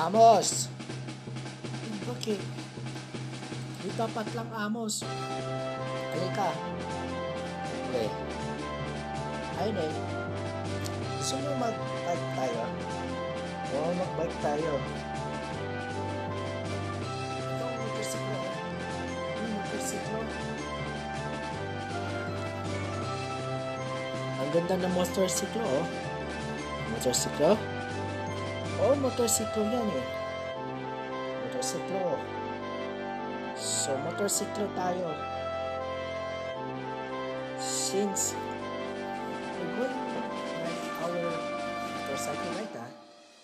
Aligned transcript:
Amos! 0.00 0.72
Bakit? 2.08 2.40
Di 3.84 3.90
dapat 4.00 4.26
lang 4.32 4.48
Amos. 4.56 5.04
Halika. 6.16 6.56
Okay. 7.84 8.08
Ayun 9.60 9.76
eh. 9.76 9.92
Gusto 11.20 11.36
mo 11.44 11.52
mag-bike 11.60 12.28
tayo? 12.32 12.62
Oo, 13.76 13.90
mag-bike 13.92 14.38
tayo. 14.40 14.72
Ito 17.36 17.60
ang 17.60 17.76
motorsiklo. 17.84 18.36
Ang 19.36 19.50
motorsiklo. 19.52 20.20
Ang 24.40 24.48
ganda 24.48 24.74
ng 24.80 24.94
motorsiklo, 24.96 25.60
oh. 25.68 25.86
Motorsiklo? 26.88 27.79
Oo, 28.80 28.96
motorsiklo 28.96 29.60
yan 29.60 29.88
eh. 29.92 30.06
Motorsiklo. 31.44 32.16
So, 33.60 33.92
motorsiklo 34.08 34.64
tayo. 34.72 35.12
Since 37.60 38.32
going 39.76 39.92
to 39.92 40.20
ride 40.64 40.84
our 41.04 41.28
motorcycle 42.08 42.50
right 42.56 42.76
ah. 42.80 42.90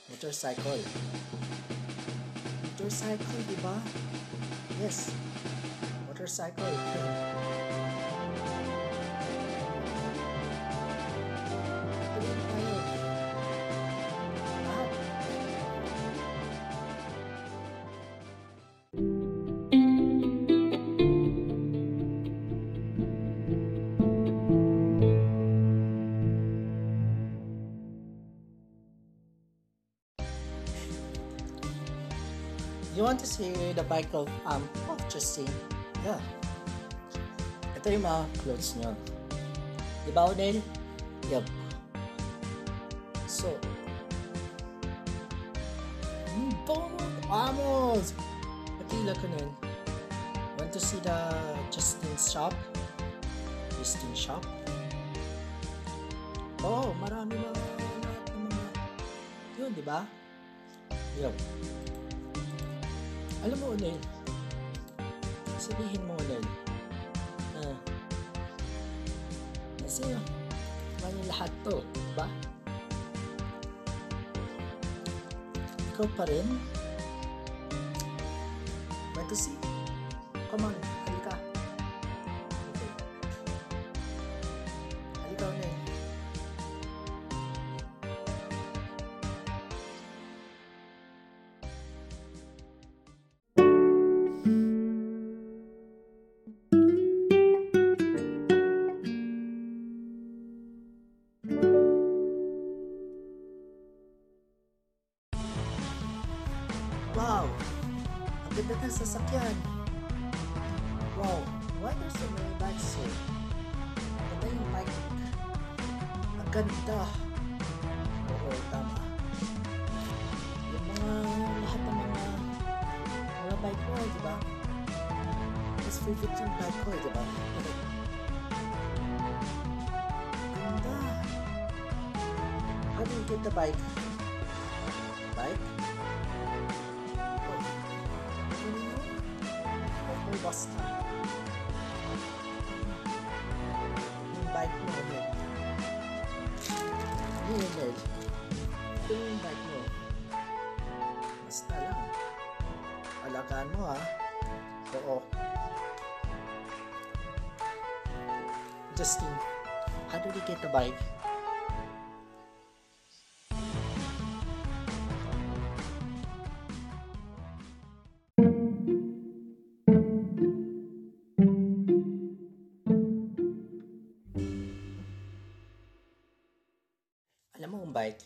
Motorcycle. 0.09 0.81
Motorcycle, 2.65 3.41
di 3.45 3.57
ba? 3.61 3.77
Yes. 4.81 5.13
Motorcycle. 6.09 7.56
Want 33.07 33.21
to 33.21 33.27
see 33.27 33.55
the 33.79 33.85
bike 33.85 34.11
of 34.13 34.27
um 34.51 34.67
Justine? 35.07 35.47
Yeah. 36.03 36.19
Ito 37.79 37.95
yung 37.95 38.03
mga 38.03 38.23
clothes 38.43 38.75
niya. 38.75 38.91
Di 40.03 40.11
ba, 40.11 40.27
Odell? 40.27 40.59
Yup. 41.31 41.47
So, 43.31 43.55
mm, 46.35 46.51
boom! 46.67 46.91
Vamos! 47.31 48.11
Patila 48.83 49.15
ko 49.15 49.27
nun. 49.39 49.51
Want 50.59 50.75
to 50.75 50.83
see 50.83 50.99
the 50.99 51.15
Justine's 51.71 52.27
shop? 52.27 52.59
Justin 53.79 54.15
shop? 54.19 54.43
Oh, 56.67 56.91
marami 56.99 57.39
mga 57.39 57.55
lahat 57.55 57.71
ng 58.35 58.43
mga 58.51 58.63
yun, 59.63 59.71
di 59.79 59.85
ba? 59.87 60.03
Alam 63.47 63.63
mo, 63.63 63.79
Unel, 63.79 63.95
sabihin 65.55 66.03
mo, 66.03 66.19
Unel, 66.19 66.43
ah, 67.63 67.79
kasi, 69.79 70.03
mali 70.99 71.23
lahat 71.31 71.47
to, 71.63 71.79
ba? 72.19 72.27
Ikaw 75.95 76.11
pa 76.19 76.27
rin? 76.27 76.59
Want 79.15 79.31
to 79.31 79.39
see? 79.39 79.55
Come 80.51 80.67
on, 80.67 80.75
ng 108.87 108.95
sasakyan. 108.95 109.57
Wow! 111.19 111.43
Why 111.83 111.91
there's 111.99 112.15
so 112.15 112.27
many 112.39 112.55
bikes 112.55 112.95
here? 112.95 113.19
Ang 113.99 114.27
ganda 114.31 114.47
yung 114.47 114.71
bike. 114.71 114.97
Ang 116.39 116.51
ganda. 116.55 117.01
Oo, 118.31 118.51
tama. 118.71 118.97
Yung 120.71 120.87
mga, 120.87 121.15
lahat 121.67 121.81
ng 121.83 121.97
mga, 121.99 122.23
mga 123.27 123.57
bike 123.59 123.83
ko, 123.83 123.93
di 124.07 124.21
ba? 124.23 124.35
Mas 125.83 125.97
favorite 126.07 126.37
yung 126.39 126.55
bike 126.55 126.81
ko, 126.87 126.91
di 126.95 127.11
ba? 127.11 127.25
Ganda. 130.63 130.95
How 132.95 133.03
do 133.03 133.13
you 133.19 133.25
get 133.27 133.43
the? 133.43 133.51
Bike? 133.51 134.06
Yung 140.27 140.43
bike 144.51 144.75
mo, 144.75 144.89
ano? 144.91 145.19
Yun 147.47 147.63
yun, 147.63 147.73
Ned. 147.79 147.97
Ito 149.07 149.13
yung 149.15 149.39
bike 149.39 149.65
mo. 149.71 149.81
Basta 151.47 151.75
lang. 151.79 152.01
Alagaan 153.31 153.69
mo, 153.71 153.81
ha? 153.87 153.99
Oo. 154.99 155.23
Justin, 158.99 159.31
how 160.11 160.19
did 160.19 160.35
you 160.35 160.43
get 160.43 160.59
the 160.59 160.73
bike? 160.75 160.99
Bike? 177.97 178.21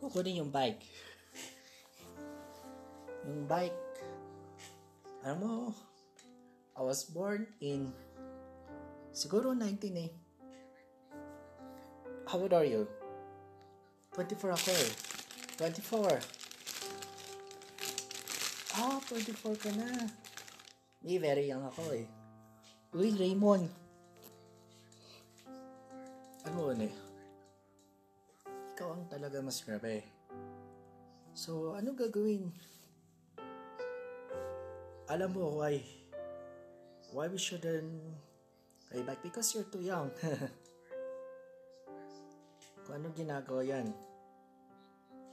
Kukunin 0.00 0.40
yung 0.40 0.48
bike. 0.48 0.80
Yung 3.28 3.44
bike. 3.44 3.76
Alam 5.20 5.38
mo, 5.44 5.54
I 6.72 6.80
was 6.80 7.04
born 7.12 7.44
in 7.60 7.92
siguro 9.12 9.52
19 9.52 10.00
eh. 10.00 10.10
How 12.24 12.40
old 12.40 12.56
are 12.56 12.64
you? 12.64 12.88
24 14.16 14.56
ako 14.56 14.72
eh. 14.72 14.92
24. 15.60 16.16
Ah, 18.80 18.96
24 19.12 19.60
ka 19.60 19.70
na. 19.76 20.08
May 21.04 21.20
very 21.20 21.52
young 21.52 21.68
ako 21.68 21.84
eh. 21.92 22.08
Uy, 22.96 23.12
Raymond. 23.12 23.68
Ano 26.48 26.72
ano 26.72 26.84
eh? 26.88 27.07
Ikaw 28.78 28.94
ang 28.94 29.10
talaga 29.10 29.42
mas 29.42 29.58
grabe. 29.66 30.06
So, 31.34 31.74
ano 31.74 31.98
gagawin? 31.98 32.46
Alam 35.10 35.34
mo 35.34 35.58
why? 35.58 35.82
Why 37.10 37.26
we 37.26 37.42
shouldn't 37.42 37.90
pay 38.86 39.02
back? 39.02 39.18
Because 39.18 39.50
you're 39.50 39.66
too 39.66 39.82
young. 39.82 40.14
Kung 42.86 43.02
ano 43.02 43.10
ginagawa 43.18 43.66
yan? 43.66 43.90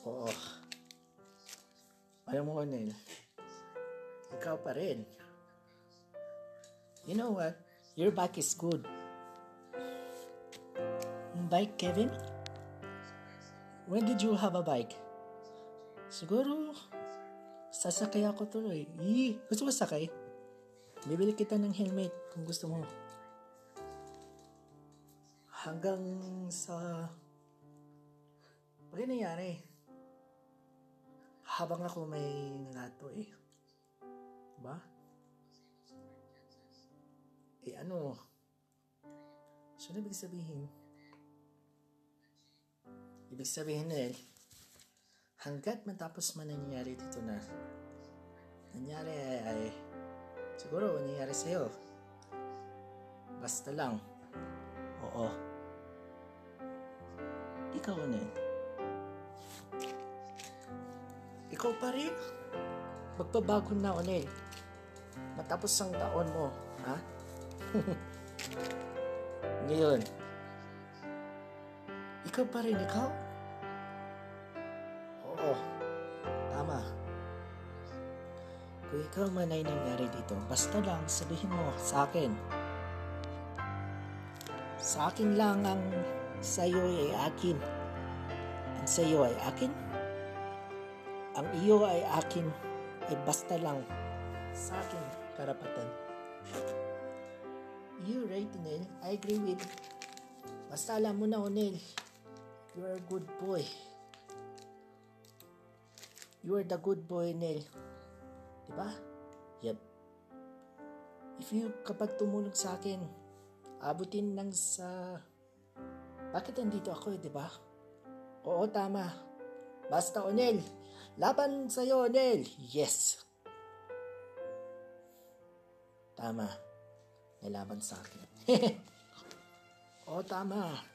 Oo. 0.10 0.26
Alam 2.26 2.50
mo, 2.50 2.66
Nel, 2.66 2.98
ikaw 4.34 4.58
pa 4.58 4.74
rin. 4.74 5.06
You 7.06 7.14
know 7.14 7.38
what? 7.38 7.62
Your 7.94 8.10
bike 8.10 8.42
is 8.42 8.58
good. 8.58 8.82
Bike, 11.46 11.78
Kevin? 11.78 12.35
When 13.86 14.02
did 14.02 14.18
you 14.18 14.34
have 14.34 14.58
a 14.58 14.66
bike? 14.66 14.98
Siguro, 16.10 16.74
sasakay 17.70 18.26
ako 18.26 18.50
tuloy. 18.50 18.90
Ih, 18.98 19.38
gusto 19.46 19.62
mo 19.62 19.70
sakay? 19.70 20.10
Bibili 21.06 21.38
kita 21.38 21.54
ng 21.54 21.70
helmet 21.70 22.10
kung 22.34 22.50
gusto 22.50 22.66
mo. 22.66 22.82
Hanggang 25.54 26.02
sa... 26.50 27.06
Pag 28.90 29.06
nangyari, 29.06 29.54
habang 31.46 31.86
ako 31.86 32.10
may 32.10 32.58
nalato 32.74 33.14
eh. 33.14 33.30
Ba? 34.66 34.82
Eh 37.70 37.78
ano? 37.78 38.18
So, 39.78 39.94
ano 39.94 40.02
ibig 40.02 40.18
sabihin? 40.18 40.85
Ibig 43.34 43.50
sabihin 43.50 43.90
na 43.90 43.98
eh, 44.10 44.16
hanggat 45.42 45.82
matapos 45.90 46.38
man 46.38 46.50
nangyayari 46.50 46.94
dito 46.94 47.22
na, 47.26 47.38
nangyari 48.78 49.14
ay, 49.14 49.40
ay 49.46 49.62
siguro 50.58 51.02
nangyayari 51.02 51.34
sa'yo. 51.34 51.66
Basta 53.42 53.70
lang. 53.74 53.98
Oo. 55.06 55.28
Ikaw 57.76 57.96
ano 57.98 58.18
eh. 58.18 58.32
Ikaw 61.54 61.72
pa 61.78 61.90
rin. 61.94 62.14
Magbabago 63.16 63.74
na 63.78 63.96
ulit. 63.96 64.30
Matapos 65.38 65.72
ang 65.82 65.92
taon 65.94 66.28
mo. 66.34 66.48
Ha? 66.88 66.96
Ngayon. 69.70 70.25
Ikaw 72.36 72.52
pa 72.52 72.60
rin, 72.68 72.76
ikaw? 72.76 73.08
Oo. 75.24 75.56
Tama. 76.52 76.84
Kung 78.92 79.02
ikaw 79.08 79.32
man 79.32 79.56
ay 79.56 79.64
nangyari 79.64 80.04
dito, 80.12 80.36
basta 80.52 80.84
lang 80.84 81.00
sabihin 81.08 81.48
mo 81.48 81.72
sa 81.80 82.04
akin. 82.04 82.36
Sa 84.76 85.08
akin 85.08 85.40
lang 85.40 85.64
ang 85.64 85.80
sa'yo 86.44 86.84
ay 86.84 87.16
akin. 87.24 87.56
Ang 88.84 88.88
sa'yo 88.92 89.32
ay 89.32 89.36
akin. 89.56 89.72
Ang 91.40 91.48
iyo 91.64 91.88
ay 91.88 92.04
akin 92.20 92.52
ay 93.08 93.16
basta 93.24 93.56
lang 93.64 93.80
sa 94.52 94.76
akin 94.76 95.04
karapatan. 95.40 95.88
You 98.04 98.28
right, 98.28 98.52
Nel. 98.60 98.84
I 99.08 99.16
agree 99.16 99.40
with. 99.40 99.64
Basta 100.68 101.00
alam 101.00 101.16
mo 101.16 101.32
na, 101.32 101.40
Onel. 101.40 101.80
You 102.76 102.84
are 102.84 103.00
a 103.00 103.04
good 103.08 103.24
boy. 103.40 103.64
You 106.44 106.60
are 106.60 106.68
the 106.68 106.76
good 106.76 107.08
boy, 107.08 107.32
Nel. 107.32 107.64
Diba? 108.68 108.90
Yep. 109.64 109.78
If 111.40 111.48
you, 111.56 111.72
kapag 111.88 112.20
tumulong 112.20 112.52
sa 112.52 112.76
akin, 112.76 113.00
abutin 113.80 114.36
lang 114.36 114.52
sa... 114.52 115.16
Bakit 116.36 116.60
nandito 116.60 116.92
ako 116.92 117.16
eh, 117.16 117.20
diba? 117.24 117.48
Oo, 118.44 118.68
tama. 118.68 119.08
Basta, 119.88 120.28
Onel. 120.28 120.60
Laban 121.16 121.72
sa'yo, 121.72 122.12
Onel. 122.12 122.44
Yes. 122.60 123.24
Tama. 126.20 126.52
May 127.40 127.56
laban 127.56 127.80
sa 127.80 127.96
akin. 127.96 128.28
Oo, 130.12 130.20
tama. 130.28 130.95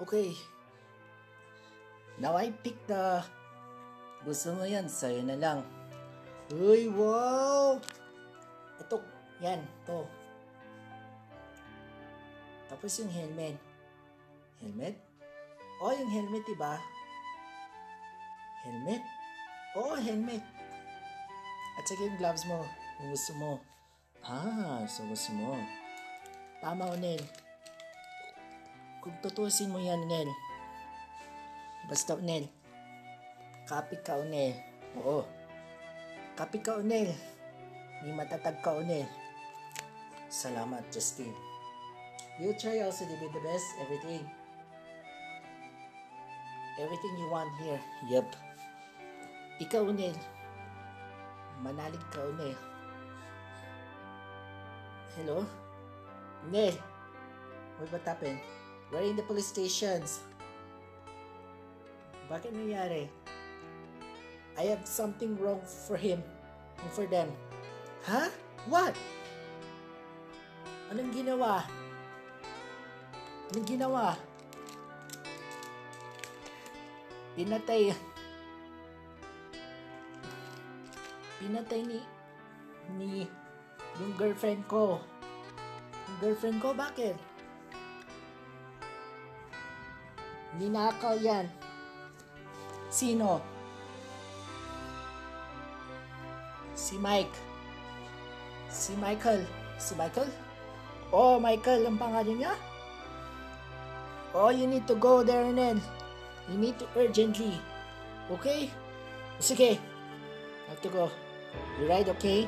Okay. 0.00 0.32
Now 2.16 2.36
I 2.36 2.48
pick 2.52 2.76
the... 2.88 3.20
Gusto 4.24 4.56
mo 4.56 4.64
yan, 4.64 4.88
sa'yo 4.88 5.24
na 5.24 5.36
lang. 5.36 5.60
Uy, 6.52 6.88
wow! 6.92 7.80
Ito, 8.80 8.96
yan, 9.40 9.60
to. 9.88 10.04
Tapos 12.68 12.92
yung 13.00 13.12
helmet. 13.12 13.56
Helmet? 14.60 14.96
Oh, 15.80 15.92
yung 15.92 16.12
helmet, 16.12 16.44
diba? 16.44 16.76
Helmet? 18.64 19.02
Oo, 19.76 19.96
helmet. 19.96 20.44
At 21.80 21.84
saka 21.88 22.04
yung 22.04 22.20
gloves 22.20 22.44
mo, 22.44 22.64
kung 23.00 23.08
gusto 23.08 23.32
mo. 23.40 23.52
Ah, 24.20 24.84
so 24.84 25.04
gusto 25.08 25.32
mo. 25.32 25.56
Tama, 26.60 26.92
Nel. 27.00 27.24
Kung 29.00 29.16
tutusin 29.24 29.72
mo 29.72 29.80
yan, 29.80 30.04
Nel. 30.04 30.28
Basta, 31.88 32.20
Nel. 32.20 32.44
Kapit 33.64 34.04
ka, 34.04 34.20
Nel. 34.28 34.52
Oo. 35.00 35.24
Kapit 36.36 36.60
ka, 36.60 36.76
Nel. 36.84 37.16
May 38.04 38.12
matatag 38.12 38.60
ka, 38.60 38.76
Nel. 38.84 39.08
Salamat, 40.28 40.84
Justin. 40.92 41.32
You 42.36 42.52
try 42.60 42.84
also 42.84 43.08
to 43.08 43.16
be 43.16 43.28
the 43.32 43.40
best, 43.40 43.68
everything. 43.80 44.20
Everything 46.76 47.12
you 47.16 47.28
want 47.32 47.52
here. 47.60 47.80
Yep. 48.12 48.28
Ikaw, 49.64 49.84
Nel. 49.96 50.16
Manalig 51.64 52.04
ka, 52.12 52.20
Nel. 52.36 52.56
Hello? 55.16 55.48
Nel. 56.52 56.76
What 57.80 57.88
what 57.96 58.04
happened? 58.04 58.40
We're 58.90 59.06
in 59.06 59.14
the 59.14 59.22
police 59.22 59.46
stations. 59.46 60.18
Bakit 62.26 62.50
nangyari? 62.54 63.06
I 64.58 64.66
have 64.74 64.82
something 64.82 65.38
wrong 65.38 65.62
for 65.62 65.94
him 65.94 66.18
and 66.82 66.90
for 66.90 67.06
them. 67.06 67.30
Ha? 68.10 68.26
What? 68.66 68.98
Anong 70.90 71.14
ginawa? 71.14 71.62
Anong 73.54 73.66
ginawa? 73.66 74.18
Pinatay. 77.38 77.94
Pinatay 81.38 81.80
ni 81.86 82.02
ni 82.98 83.22
yung 84.02 84.14
girlfriend 84.18 84.66
ko. 84.66 84.98
Yung 86.10 86.18
girlfriend 86.18 86.58
ko, 86.58 86.74
bakit? 86.74 87.14
Ninakaw 90.58 91.14
yan. 91.22 91.46
Sino? 92.90 93.38
Si 96.74 96.98
Mike. 96.98 97.36
Si 98.66 98.96
Michael. 98.98 99.46
Si 99.78 99.94
Michael? 99.94 100.30
Oh, 101.14 101.38
Michael 101.38 101.86
ang 101.86 101.98
pangalan 101.98 102.38
niya? 102.38 102.54
Oh, 104.34 104.50
you 104.50 104.66
need 104.66 104.86
to 104.86 104.94
go 104.94 105.22
there, 105.26 105.46
Nel. 105.50 105.78
You 106.50 106.58
need 106.58 106.78
to 106.78 106.86
urgently. 106.94 107.58
Okay? 108.30 108.70
Sige. 109.42 109.78
Have 110.70 110.82
to 110.82 110.90
go. 110.90 111.10
You 111.78 111.90
ride, 111.90 112.10
okay? 112.14 112.46